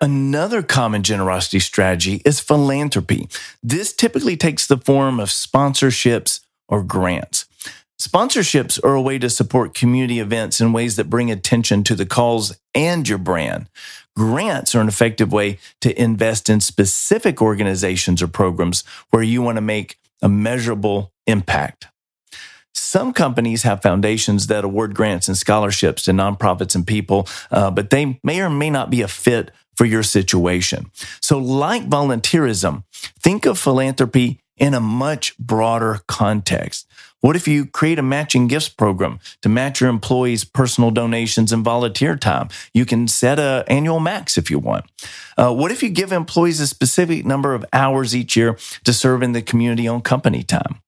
Another 0.00 0.62
common 0.62 1.02
generosity 1.02 1.60
strategy 1.60 2.20
is 2.24 2.40
philanthropy. 2.40 3.28
This 3.62 3.92
typically 3.92 4.36
takes 4.36 4.66
the 4.66 4.76
form 4.76 5.20
of 5.20 5.28
sponsorships 5.28 6.40
or 6.68 6.82
grants. 6.82 7.46
Sponsorships 8.04 8.78
are 8.84 8.94
a 8.94 9.00
way 9.00 9.18
to 9.18 9.30
support 9.30 9.72
community 9.72 10.20
events 10.20 10.60
in 10.60 10.74
ways 10.74 10.96
that 10.96 11.08
bring 11.08 11.30
attention 11.30 11.82
to 11.84 11.94
the 11.94 12.04
cause 12.04 12.54
and 12.74 13.08
your 13.08 13.16
brand. 13.16 13.66
Grants 14.14 14.74
are 14.74 14.82
an 14.82 14.88
effective 14.88 15.32
way 15.32 15.58
to 15.80 15.98
invest 15.98 16.50
in 16.50 16.60
specific 16.60 17.40
organizations 17.40 18.20
or 18.20 18.28
programs 18.28 18.84
where 19.08 19.22
you 19.22 19.40
want 19.40 19.56
to 19.56 19.62
make 19.62 19.98
a 20.20 20.28
measurable 20.28 21.14
impact. 21.26 21.86
Some 22.74 23.14
companies 23.14 23.62
have 23.62 23.80
foundations 23.80 24.48
that 24.48 24.64
award 24.64 24.94
grants 24.94 25.26
and 25.26 25.36
scholarships 25.36 26.02
to 26.02 26.10
nonprofits 26.10 26.74
and 26.74 26.86
people, 26.86 27.26
uh, 27.50 27.70
but 27.70 27.88
they 27.88 28.20
may 28.22 28.42
or 28.42 28.50
may 28.50 28.68
not 28.68 28.90
be 28.90 29.00
a 29.00 29.08
fit 29.08 29.50
for 29.76 29.86
your 29.86 30.02
situation. 30.02 30.90
So, 31.22 31.38
like 31.38 31.88
volunteerism, 31.88 32.84
think 33.18 33.46
of 33.46 33.58
philanthropy 33.58 34.40
in 34.56 34.74
a 34.74 34.80
much 34.80 35.36
broader 35.38 36.00
context. 36.06 36.86
What 37.24 37.36
if 37.36 37.48
you 37.48 37.64
create 37.64 37.98
a 37.98 38.02
matching 38.02 38.48
gifts 38.48 38.68
program 38.68 39.18
to 39.40 39.48
match 39.48 39.80
your 39.80 39.88
employees' 39.88 40.44
personal 40.44 40.90
donations 40.90 41.52
and 41.52 41.64
volunteer 41.64 42.16
time? 42.16 42.50
You 42.74 42.84
can 42.84 43.08
set 43.08 43.38
an 43.38 43.64
annual 43.66 43.98
max 43.98 44.36
if 44.36 44.50
you 44.50 44.58
want. 44.58 44.84
Uh, 45.38 45.50
what 45.54 45.72
if 45.72 45.82
you 45.82 45.88
give 45.88 46.12
employees 46.12 46.60
a 46.60 46.66
specific 46.66 47.24
number 47.24 47.54
of 47.54 47.64
hours 47.72 48.14
each 48.14 48.36
year 48.36 48.58
to 48.84 48.92
serve 48.92 49.22
in 49.22 49.32
the 49.32 49.40
community 49.40 49.88
on 49.88 50.02
company 50.02 50.42
time? 50.42 50.82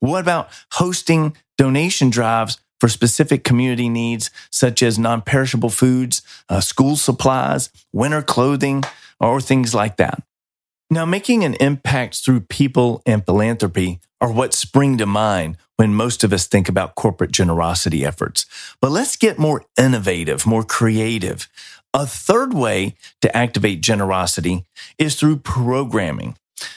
What 0.00 0.22
about 0.22 0.48
hosting 0.70 1.36
donation 1.58 2.08
drives 2.08 2.56
for 2.80 2.88
specific 2.88 3.44
community 3.44 3.90
needs, 3.90 4.30
such 4.50 4.82
as 4.82 4.98
non 4.98 5.20
perishable 5.20 5.68
foods, 5.68 6.22
uh, 6.48 6.60
school 6.62 6.96
supplies, 6.96 7.68
winter 7.92 8.22
clothing, 8.22 8.82
or 9.20 9.42
things 9.42 9.74
like 9.74 9.98
that? 9.98 10.22
Now, 10.92 11.06
making 11.06 11.42
an 11.42 11.54
impact 11.54 12.16
through 12.16 12.40
people 12.40 13.00
and 13.06 13.24
philanthropy 13.24 13.98
are 14.20 14.30
what 14.30 14.52
spring 14.52 14.98
to 14.98 15.06
mind 15.06 15.56
when 15.78 15.94
most 15.94 16.22
of 16.22 16.34
us 16.34 16.46
think 16.46 16.68
about 16.68 16.96
corporate 16.96 17.32
generosity 17.32 18.04
efforts. 18.04 18.44
But 18.78 18.90
let's 18.90 19.16
get 19.16 19.38
more 19.38 19.64
innovative, 19.78 20.44
more 20.44 20.64
creative. 20.64 21.48
A 21.94 22.06
third 22.06 22.52
way 22.52 22.94
to 23.22 23.34
activate 23.34 23.80
generosity 23.80 24.66
is 24.98 25.18
through 25.18 25.38
programming. 25.38 26.36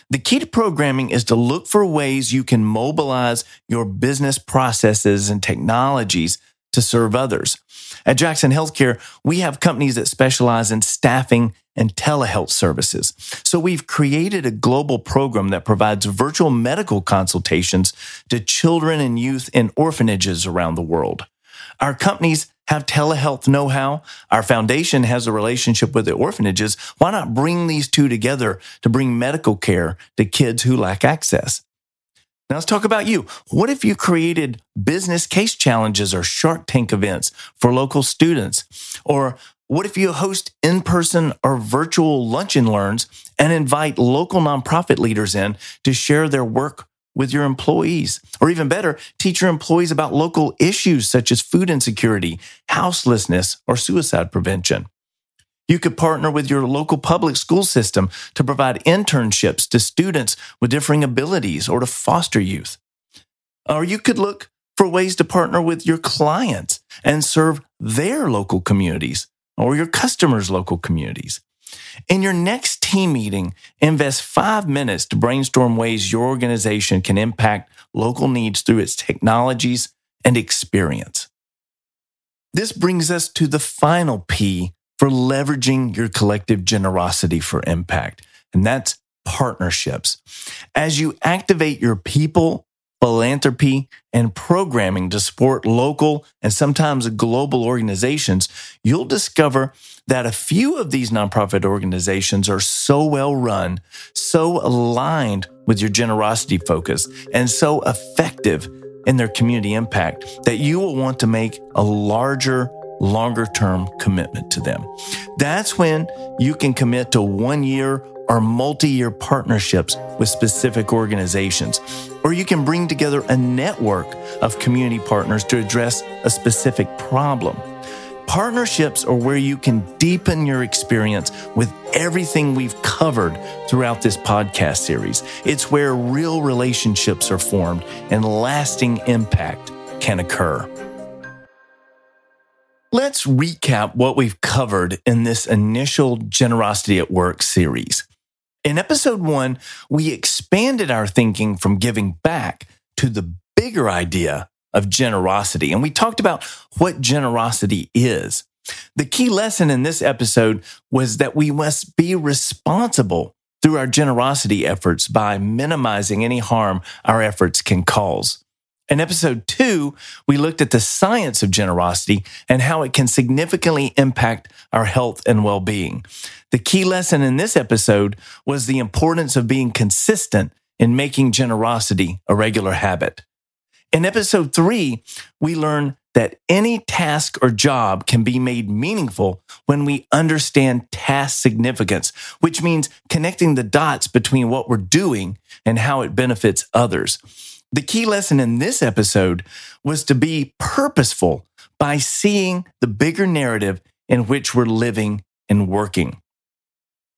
The 0.09 0.19
key 0.19 0.39
to 0.39 0.47
programming 0.47 1.09
is 1.09 1.25
to 1.25 1.35
look 1.35 1.67
for 1.67 1.85
ways 1.85 2.31
you 2.31 2.45
can 2.45 2.63
mobilize 2.63 3.43
your 3.67 3.83
business 3.83 4.37
processes 4.37 5.29
and 5.29 5.43
technologies 5.43 6.37
to 6.75 6.81
serve 6.81 7.15
others. 7.15 7.57
At 8.05 8.17
Jackson 8.17 8.51
Healthcare, 8.51 8.99
we 9.23 9.39
have 9.39 9.59
companies 9.59 9.95
that 9.95 10.07
specialize 10.07 10.71
in 10.71 10.81
staffing 10.81 11.53
and 11.75 11.95
telehealth 11.95 12.51
services. 12.51 13.13
So 13.43 13.59
we've 13.59 13.87
created 13.87 14.45
a 14.45 14.51
global 14.51 14.99
program 14.99 15.49
that 15.49 15.65
provides 15.65 16.05
virtual 16.05 16.49
medical 16.49 17.01
consultations 17.01 17.91
to 18.29 18.39
children 18.39 18.99
and 19.01 19.19
youth 19.19 19.49
in 19.53 19.71
orphanages 19.75 20.45
around 20.45 20.75
the 20.75 20.81
world. 20.81 21.25
Our 21.79 21.93
companies 21.93 22.47
have 22.67 22.85
telehealth 22.85 23.47
know 23.47 23.67
how. 23.67 24.01
Our 24.31 24.41
foundation 24.41 25.03
has 25.03 25.27
a 25.27 25.31
relationship 25.31 25.93
with 25.93 26.05
the 26.05 26.13
orphanages. 26.13 26.75
Why 26.97 27.11
not 27.11 27.33
bring 27.33 27.67
these 27.67 27.87
two 27.87 28.07
together 28.07 28.59
to 28.81 28.89
bring 28.89 29.19
medical 29.19 29.55
care 29.55 29.97
to 30.17 30.25
kids 30.25 30.63
who 30.63 30.77
lack 30.77 31.03
access? 31.03 31.64
Now 32.49 32.57
let's 32.57 32.65
talk 32.65 32.85
about 32.85 33.07
you. 33.07 33.25
What 33.49 33.71
if 33.71 33.83
you 33.83 33.95
created 33.95 34.61
business 34.81 35.25
case 35.25 35.55
challenges 35.55 36.13
or 36.13 36.21
Shark 36.21 36.67
Tank 36.67 36.93
events 36.93 37.31
for 37.55 37.73
local 37.73 38.03
students? 38.03 38.65
Or 39.03 39.35
what 39.67 39.87
if 39.87 39.97
you 39.97 40.13
host 40.13 40.51
in 40.61 40.81
person 40.81 41.33
or 41.43 41.57
virtual 41.57 42.27
lunch 42.27 42.55
and 42.55 42.69
learns 42.69 43.07
and 43.39 43.51
invite 43.51 43.97
local 43.97 44.41
nonprofit 44.41 44.99
leaders 44.99 45.33
in 45.33 45.57
to 45.83 45.91
share 45.91 46.29
their 46.29 46.45
work 46.45 46.87
with 47.15 47.33
your 47.33 47.45
employees. 47.45 48.19
Or 48.39 48.49
even 48.49 48.67
better, 48.67 48.99
teach 49.17 49.41
your 49.41 49.49
employees 49.49 49.89
about 49.89 50.13
local 50.13 50.53
issues 50.59 51.09
such 51.09 51.31
as 51.31 51.41
food 51.41 51.69
insecurity, 51.69 52.39
houselessness, 52.69 53.57
or 53.65 53.77
suicide 53.77 54.31
prevention. 54.31 54.85
You 55.67 55.79
could 55.79 55.97
partner 55.97 56.29
with 56.29 56.49
your 56.49 56.67
local 56.67 56.97
public 56.97 57.35
school 57.35 57.63
system 57.63 58.09
to 58.35 58.43
provide 58.43 58.83
internships 58.83 59.67
to 59.69 59.79
students 59.79 60.35
with 60.61 60.71
differing 60.71 61.03
abilities 61.03 61.67
or 61.67 61.79
to 61.79 61.85
foster 61.85 62.39
youth. 62.39 62.77
Or 63.67 63.83
you 63.83 63.97
could 63.97 64.19
look 64.19 64.51
for 64.77 64.87
ways 64.87 65.15
to 65.15 65.23
partner 65.23 65.61
with 65.61 65.87
your 65.87 65.97
clients 65.97 66.81
and 67.03 67.23
serve 67.23 67.61
their 67.79 68.29
local 68.29 68.61
communities 68.61 69.27
or 69.57 69.75
your 69.75 69.87
customers' 69.87 70.51
local 70.51 70.77
communities. 70.77 71.41
In 72.07 72.21
your 72.21 72.33
next 72.33 72.83
team 72.83 73.13
meeting, 73.13 73.55
invest 73.79 74.21
five 74.21 74.67
minutes 74.67 75.05
to 75.07 75.15
brainstorm 75.15 75.77
ways 75.77 76.11
your 76.11 76.25
organization 76.25 77.01
can 77.01 77.17
impact 77.17 77.71
local 77.93 78.27
needs 78.27 78.61
through 78.61 78.79
its 78.79 78.95
technologies 78.95 79.89
and 80.23 80.37
experience. 80.37 81.29
This 82.53 82.71
brings 82.71 83.09
us 83.09 83.27
to 83.29 83.47
the 83.47 83.59
final 83.59 84.25
P 84.27 84.73
for 84.97 85.09
leveraging 85.09 85.95
your 85.95 86.09
collective 86.09 86.65
generosity 86.65 87.39
for 87.39 87.63
impact, 87.67 88.25
and 88.53 88.65
that's 88.65 88.99
partnerships. 89.25 90.21
As 90.73 90.99
you 90.99 91.17
activate 91.21 91.81
your 91.81 91.95
people, 91.95 92.67
philanthropy, 93.01 93.89
and 94.13 94.33
programming 94.33 95.09
to 95.09 95.19
support 95.19 95.65
local 95.65 96.25
and 96.41 96.53
sometimes 96.53 97.09
global 97.09 97.65
organizations, 97.65 98.47
you'll 98.83 99.05
discover 99.05 99.73
that 100.07 100.25
a 100.25 100.31
few 100.31 100.77
of 100.77 100.91
these 100.91 101.11
nonprofit 101.11 101.65
organizations 101.65 102.47
are 102.47 102.59
so 102.59 103.03
well 103.03 103.35
run, 103.35 103.79
so 104.13 104.59
aligned 104.65 105.47
with 105.65 105.81
your 105.81 105.89
generosity 105.89 106.57
focus, 106.57 107.07
and 107.33 107.49
so 107.49 107.81
effective 107.81 108.69
in 109.05 109.17
their 109.17 109.27
community 109.27 109.73
impact 109.73 110.25
that 110.45 110.57
you 110.57 110.79
will 110.79 110.95
want 110.95 111.19
to 111.19 111.27
make 111.27 111.59
a 111.75 111.83
larger, 111.83 112.69
longer 112.99 113.45
term 113.45 113.89
commitment 113.99 114.51
to 114.51 114.59
them. 114.59 114.83
That's 115.37 115.77
when 115.77 116.07
you 116.39 116.55
can 116.55 116.73
commit 116.73 117.11
to 117.11 117.21
one 117.21 117.63
year 117.63 118.05
or 118.27 118.41
multi 118.41 118.89
year 118.89 119.11
partnerships 119.11 119.97
with 120.19 120.29
specific 120.29 120.93
organizations. 120.93 121.79
Or 122.23 122.33
you 122.33 122.45
can 122.45 122.65
bring 122.65 122.87
together 122.87 123.23
a 123.29 123.37
network 123.37 124.07
of 124.41 124.57
community 124.59 124.99
partners 124.99 125.43
to 125.45 125.57
address 125.57 126.01
a 126.23 126.29
specific 126.29 126.97
problem. 126.97 127.57
Partnerships 128.27 129.05
are 129.05 129.13
where 129.15 129.37
you 129.37 129.55
can 129.55 129.85
deepen 129.97 130.47
your 130.47 130.63
experience 130.63 131.31
with 131.55 131.71
everything 131.93 132.55
we've 132.55 132.79
covered 132.81 133.39
throughout 133.69 134.01
this 134.01 134.17
podcast 134.17 134.77
series. 134.77 135.21
It's 135.45 135.69
where 135.69 135.93
real 135.93 136.41
relationships 136.41 137.29
are 137.29 137.37
formed 137.37 137.83
and 138.09 138.25
lasting 138.25 138.97
impact 139.05 139.71
can 139.99 140.19
occur. 140.19 140.67
Let's 142.95 143.25
recap 143.25 143.93
what 143.93 144.15
we've 144.15 144.39
covered 144.39 145.01
in 145.05 145.25
this 145.25 145.45
initial 145.45 146.15
Generosity 146.15 146.97
at 146.97 147.11
Work 147.11 147.43
series. 147.43 148.07
In 148.63 148.77
episode 148.77 149.19
one, 149.19 149.59
we 149.89 150.13
expanded 150.13 150.89
our 150.89 151.05
thinking 151.05 151.57
from 151.57 151.77
giving 151.77 152.13
back 152.23 152.69
to 152.95 153.09
the 153.09 153.33
bigger 153.57 153.89
idea 153.89 154.47
of 154.73 154.87
generosity. 154.87 155.73
And 155.73 155.83
we 155.83 155.89
talked 155.89 156.21
about 156.21 156.45
what 156.77 157.01
generosity 157.01 157.89
is. 157.93 158.45
The 158.95 159.03
key 159.03 159.27
lesson 159.27 159.69
in 159.69 159.83
this 159.83 160.01
episode 160.01 160.63
was 160.89 161.17
that 161.17 161.35
we 161.35 161.51
must 161.51 161.97
be 161.97 162.15
responsible 162.15 163.35
through 163.61 163.77
our 163.77 163.87
generosity 163.87 164.65
efforts 164.65 165.09
by 165.09 165.37
minimizing 165.37 166.23
any 166.23 166.39
harm 166.39 166.81
our 167.03 167.21
efforts 167.21 167.61
can 167.61 167.83
cause. 167.83 168.44
In 168.87 168.99
episode 168.99 169.47
two, 169.47 169.95
we 170.27 170.37
looked 170.37 170.61
at 170.61 170.69
the 170.69 170.79
science 170.79 171.41
of 171.41 171.49
generosity 171.49 172.23
and 172.47 172.61
how 172.61 172.83
it 172.83 172.93
can 172.93 173.07
significantly 173.07 173.93
impact 173.97 174.51
our 174.71 174.85
health 174.85 175.23
and 175.25 175.43
well 175.43 175.59
being. 175.59 176.05
The 176.51 176.59
key 176.59 176.85
lesson 176.85 177.23
in 177.23 177.37
this 177.37 177.57
episode 177.57 178.15
was 178.45 178.67
the 178.67 178.77
importance 178.77 179.35
of 179.35 179.47
being 179.47 179.71
consistent 179.71 180.53
in 180.77 180.95
making 180.95 181.31
generosity 181.31 182.19
a 182.27 182.35
regular 182.35 182.73
habit. 182.73 183.23
In 183.91 184.05
episode 184.05 184.53
three, 184.53 185.03
we 185.39 185.55
learn 185.55 185.97
that 186.13 186.37
any 186.47 186.79
task 186.79 187.37
or 187.41 187.49
job 187.49 188.05
can 188.05 188.23
be 188.23 188.39
made 188.39 188.69
meaningful 188.69 189.41
when 189.65 189.83
we 189.83 190.07
understand 190.11 190.91
task 190.91 191.41
significance, 191.41 192.11
which 192.39 192.61
means 192.61 192.89
connecting 193.09 193.55
the 193.55 193.63
dots 193.63 194.07
between 194.07 194.49
what 194.49 194.69
we're 194.69 194.77
doing 194.77 195.37
and 195.65 195.79
how 195.79 196.01
it 196.01 196.15
benefits 196.15 196.67
others. 196.73 197.17
The 197.75 197.81
key 197.81 198.05
lesson 198.05 198.39
in 198.39 198.59
this 198.59 198.81
episode 198.81 199.43
was 199.83 200.05
to 200.05 200.15
be 200.15 200.53
purposeful 200.57 201.45
by 201.77 201.97
seeing 201.97 202.63
the 202.79 202.87
bigger 202.87 203.27
narrative 203.27 203.81
in 204.07 204.27
which 204.27 204.55
we're 204.55 204.65
living 204.65 205.25
and 205.49 205.67
working. 205.67 206.21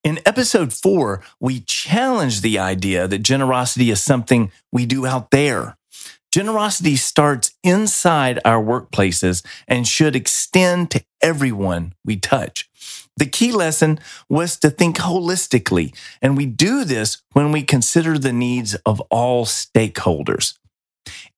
In 0.02 0.18
episode 0.26 0.72
four, 0.72 1.22
we 1.38 1.60
challenged 1.60 2.42
the 2.42 2.58
idea 2.58 3.06
that 3.06 3.20
generosity 3.20 3.92
is 3.92 4.02
something 4.02 4.50
we 4.72 4.84
do 4.84 5.06
out 5.06 5.30
there. 5.30 5.76
Generosity 6.32 6.96
starts 6.96 7.52
inside 7.62 8.38
our 8.44 8.62
workplaces 8.62 9.44
and 9.66 9.88
should 9.88 10.14
extend 10.14 10.90
to 10.90 11.02
everyone 11.22 11.94
we 12.04 12.16
touch. 12.16 12.68
The 13.16 13.26
key 13.26 13.50
lesson 13.50 13.98
was 14.28 14.56
to 14.58 14.70
think 14.70 14.98
holistically, 14.98 15.94
and 16.22 16.36
we 16.36 16.46
do 16.46 16.84
this 16.84 17.22
when 17.32 17.50
we 17.50 17.62
consider 17.62 18.18
the 18.18 18.32
needs 18.32 18.74
of 18.86 19.00
all 19.10 19.44
stakeholders. 19.44 20.56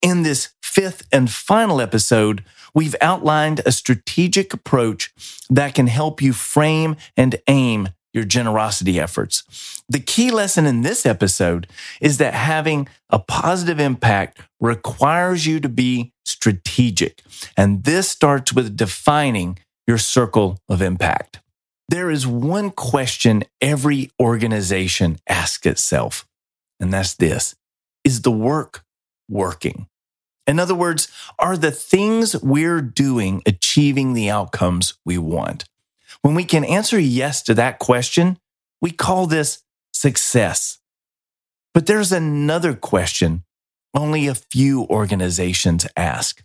In 0.03 0.23
this 0.23 0.51
fifth 0.63 1.07
and 1.11 1.31
final 1.31 1.81
episode, 1.81 2.45
we've 2.75 2.97
outlined 3.01 3.61
a 3.65 3.73
strategic 3.73 4.53
approach 4.53 5.13
that 5.49 5.75
can 5.75 5.87
help 5.87 6.21
you 6.21 6.33
frame 6.33 6.97
and 7.17 7.37
aim 7.47 7.89
your 8.13 8.25
generosity 8.25 8.99
efforts. 8.99 9.83
The 9.89 10.01
key 10.01 10.31
lesson 10.31 10.67
in 10.67 10.83
this 10.83 11.07
episode 11.07 11.67
is 12.01 12.19
that 12.19 12.35
having 12.35 12.89
a 13.09 13.19
positive 13.19 13.79
impact 13.79 14.41
requires 14.61 15.47
you 15.47 15.61
to 15.61 15.69
be 15.69 16.13
strategic. 16.25 17.23
And 17.57 17.85
this 17.85 18.09
starts 18.09 18.53
with 18.53 18.77
defining 18.77 19.59
your 19.87 19.99
circle 19.99 20.59
of 20.69 20.83
impact. 20.83 21.41
There 21.89 22.11
is 22.11 22.27
one 22.27 22.71
question 22.71 23.43
every 23.61 24.11
organization 24.21 25.19
asks 25.29 25.67
itself, 25.67 26.25
and 26.79 26.93
that's 26.93 27.15
this 27.15 27.57
Is 28.05 28.23
the 28.23 28.31
work 28.31 28.85
working? 29.29 29.89
In 30.47 30.59
other 30.59 30.75
words, 30.75 31.09
are 31.39 31.57
the 31.57 31.71
things 31.71 32.41
we're 32.43 32.81
doing 32.81 33.43
achieving 33.47 34.15
the 34.15 34.31
outcomes 34.31 34.95
we 35.05 35.19
want? 35.19 35.65
When 36.23 36.35
we 36.35 36.45
can 36.45 36.65
answer 36.65 36.99
yes 36.99 37.43
to 37.45 37.55
that 37.55 37.79
question, 37.79 38.39
we 38.81 38.91
call 38.91 39.27
this 39.27 39.63
success. 39.93 40.79
But 41.73 41.87
there's 41.87 42.13
another 42.13 42.75
question 42.75 43.45
only 43.95 44.27
a 44.27 44.35
few 44.35 44.85
organizations 44.85 45.87
ask, 45.97 46.43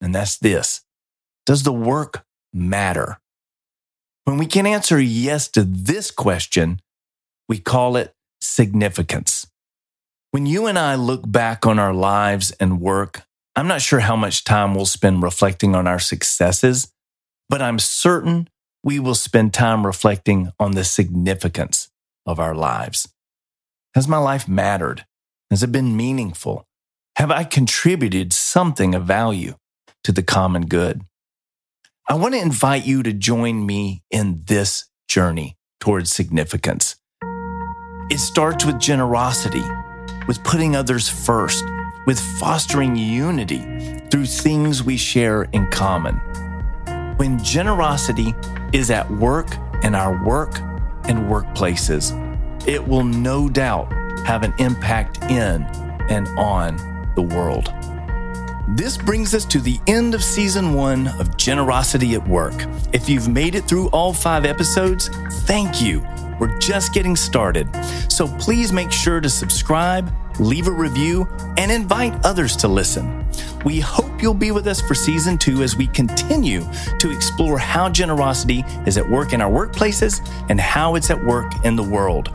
and 0.00 0.14
that's 0.14 0.38
this 0.38 0.82
Does 1.46 1.62
the 1.62 1.72
work 1.72 2.24
matter? 2.52 3.18
When 4.24 4.38
we 4.38 4.46
can 4.46 4.66
answer 4.66 5.00
yes 5.00 5.48
to 5.48 5.64
this 5.64 6.10
question, 6.10 6.80
we 7.48 7.58
call 7.58 7.96
it 7.96 8.14
significance. 8.40 9.46
When 10.30 10.46
you 10.46 10.66
and 10.66 10.78
I 10.78 10.94
look 10.94 11.30
back 11.30 11.66
on 11.66 11.78
our 11.78 11.92
lives 11.92 12.52
and 12.52 12.80
work, 12.80 13.22
I'm 13.56 13.66
not 13.66 13.82
sure 13.82 14.00
how 14.00 14.14
much 14.14 14.44
time 14.44 14.74
we'll 14.74 14.86
spend 14.86 15.22
reflecting 15.22 15.74
on 15.74 15.88
our 15.88 15.98
successes, 15.98 16.92
but 17.48 17.60
I'm 17.60 17.80
certain 17.80 18.48
we 18.82 18.98
will 18.98 19.14
spend 19.14 19.52
time 19.52 19.86
reflecting 19.86 20.52
on 20.58 20.72
the 20.72 20.84
significance 20.84 21.90
of 22.26 22.38
our 22.38 22.54
lives. 22.54 23.08
Has 23.94 24.08
my 24.08 24.18
life 24.18 24.48
mattered? 24.48 25.04
Has 25.50 25.62
it 25.62 25.72
been 25.72 25.96
meaningful? 25.96 26.66
Have 27.16 27.30
I 27.30 27.44
contributed 27.44 28.32
something 28.32 28.94
of 28.94 29.04
value 29.04 29.54
to 30.04 30.12
the 30.12 30.22
common 30.22 30.66
good? 30.66 31.02
I 32.08 32.14
want 32.14 32.34
to 32.34 32.40
invite 32.40 32.86
you 32.86 33.02
to 33.02 33.12
join 33.12 33.66
me 33.66 34.02
in 34.10 34.42
this 34.46 34.88
journey 35.08 35.56
towards 35.80 36.10
significance. 36.12 36.96
It 38.10 38.18
starts 38.18 38.64
with 38.64 38.80
generosity, 38.80 39.62
with 40.26 40.42
putting 40.42 40.74
others 40.74 41.08
first, 41.08 41.64
with 42.06 42.18
fostering 42.18 42.96
unity 42.96 44.00
through 44.10 44.26
things 44.26 44.82
we 44.82 44.96
share 44.96 45.42
in 45.52 45.68
common. 45.68 46.20
When 47.20 47.38
generosity 47.44 48.34
is 48.72 48.90
at 48.90 49.10
work 49.10 49.54
in 49.82 49.94
our 49.94 50.24
work 50.24 50.58
and 51.04 51.28
workplaces, 51.28 52.16
it 52.66 52.88
will 52.88 53.04
no 53.04 53.46
doubt 53.46 53.92
have 54.24 54.42
an 54.42 54.54
impact 54.58 55.22
in 55.24 55.64
and 56.08 56.28
on 56.38 56.78
the 57.16 57.20
world. 57.20 57.74
This 58.68 58.96
brings 58.96 59.34
us 59.34 59.44
to 59.44 59.60
the 59.60 59.78
end 59.86 60.14
of 60.14 60.24
season 60.24 60.72
one 60.72 61.08
of 61.20 61.36
Generosity 61.36 62.14
at 62.14 62.26
Work. 62.26 62.54
If 62.94 63.06
you've 63.06 63.28
made 63.28 63.54
it 63.54 63.64
through 63.68 63.88
all 63.88 64.14
five 64.14 64.46
episodes, 64.46 65.08
thank 65.44 65.82
you. 65.82 66.00
We're 66.40 66.58
just 66.58 66.94
getting 66.94 67.16
started. 67.16 67.68
So 68.10 68.28
please 68.38 68.72
make 68.72 68.90
sure 68.90 69.20
to 69.20 69.28
subscribe, 69.28 70.10
leave 70.38 70.68
a 70.68 70.72
review, 70.72 71.28
and 71.58 71.70
invite 71.70 72.14
others 72.24 72.56
to 72.56 72.68
listen. 72.68 73.26
We 73.62 73.78
hope 73.78 74.09
you'll 74.22 74.34
be 74.34 74.50
with 74.50 74.66
us 74.66 74.80
for 74.80 74.94
season 74.94 75.38
two 75.38 75.62
as 75.62 75.76
we 75.76 75.86
continue 75.86 76.60
to 76.98 77.10
explore 77.10 77.58
how 77.58 77.88
generosity 77.88 78.64
is 78.86 78.96
at 78.96 79.08
work 79.08 79.32
in 79.32 79.40
our 79.40 79.50
workplaces 79.50 80.26
and 80.48 80.60
how 80.60 80.94
it's 80.94 81.10
at 81.10 81.24
work 81.24 81.64
in 81.64 81.76
the 81.76 81.82
world. 81.82 82.30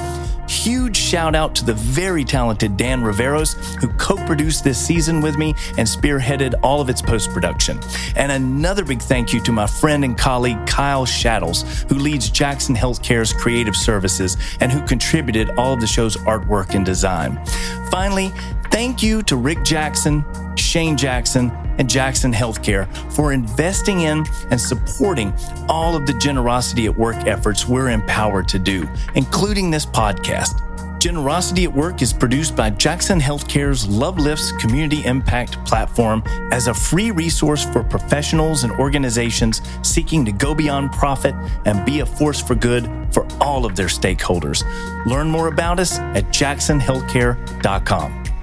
Huge 0.47 0.95
shout 0.95 1.33
out 1.33 1.55
to 1.55 1.65
the 1.65 1.73
very 1.73 2.23
talented 2.23 2.77
Dan 2.77 3.01
Riveros, 3.01 3.55
who 3.81 3.87
co 3.93 4.15
produced 4.25 4.63
this 4.63 4.77
season 4.77 5.21
with 5.21 5.37
me 5.37 5.55
and 5.77 5.87
spearheaded 5.87 6.53
all 6.61 6.81
of 6.81 6.89
its 6.89 7.01
post 7.01 7.31
production. 7.31 7.79
And 8.15 8.31
another 8.31 8.83
big 8.83 9.01
thank 9.01 9.33
you 9.33 9.41
to 9.41 9.51
my 9.51 9.65
friend 9.65 10.03
and 10.03 10.17
colleague 10.17 10.65
Kyle 10.67 11.05
Shaddles, 11.05 11.83
who 11.89 11.95
leads 11.95 12.29
Jackson 12.29 12.75
Healthcare's 12.75 13.33
creative 13.33 13.75
services 13.75 14.37
and 14.59 14.71
who 14.71 14.81
contributed 14.85 15.49
all 15.57 15.73
of 15.73 15.81
the 15.81 15.87
show's 15.87 16.15
artwork 16.17 16.75
and 16.75 16.85
design. 16.85 17.43
Finally, 17.89 18.31
thank 18.71 19.01
you 19.01 19.23
to 19.23 19.35
Rick 19.35 19.63
Jackson, 19.63 20.23
Shane 20.55 20.95
Jackson, 20.95 21.51
and 21.77 21.89
Jackson 21.89 22.33
Healthcare 22.33 22.91
for 23.13 23.33
investing 23.33 24.01
in 24.01 24.25
and 24.51 24.59
supporting 24.59 25.33
all 25.67 25.95
of 25.95 26.05
the 26.05 26.13
generosity 26.13 26.85
at 26.85 26.97
work 26.97 27.15
efforts 27.27 27.67
we're 27.67 27.89
empowered 27.89 28.47
to 28.49 28.59
do, 28.59 28.87
including 29.15 29.71
this 29.71 29.85
podcast. 29.85 30.61
Generosity 31.05 31.65
at 31.65 31.73
Work 31.73 32.01
is 32.01 32.11
produced 32.11 32.55
by 32.55 32.71
Jackson 32.71 33.19
Healthcare's 33.19 33.87
Love 33.87 34.17
Lifts 34.17 34.51
Community 34.53 35.05
Impact 35.05 35.63
platform 35.63 36.23
as 36.51 36.65
a 36.65 36.73
free 36.73 37.11
resource 37.11 37.63
for 37.63 37.83
professionals 37.83 38.63
and 38.63 38.73
organizations 38.73 39.61
seeking 39.83 40.25
to 40.25 40.31
go 40.31 40.55
beyond 40.55 40.91
profit 40.93 41.35
and 41.65 41.85
be 41.85 41.99
a 41.99 42.07
force 42.07 42.41
for 42.41 42.55
good 42.55 42.89
for 43.11 43.27
all 43.39 43.67
of 43.67 43.75
their 43.75 43.85
stakeholders. 43.85 44.63
Learn 45.05 45.29
more 45.29 45.47
about 45.47 45.79
us 45.79 45.99
at 45.99 46.23
jacksonhealthcare.com. 46.29 48.34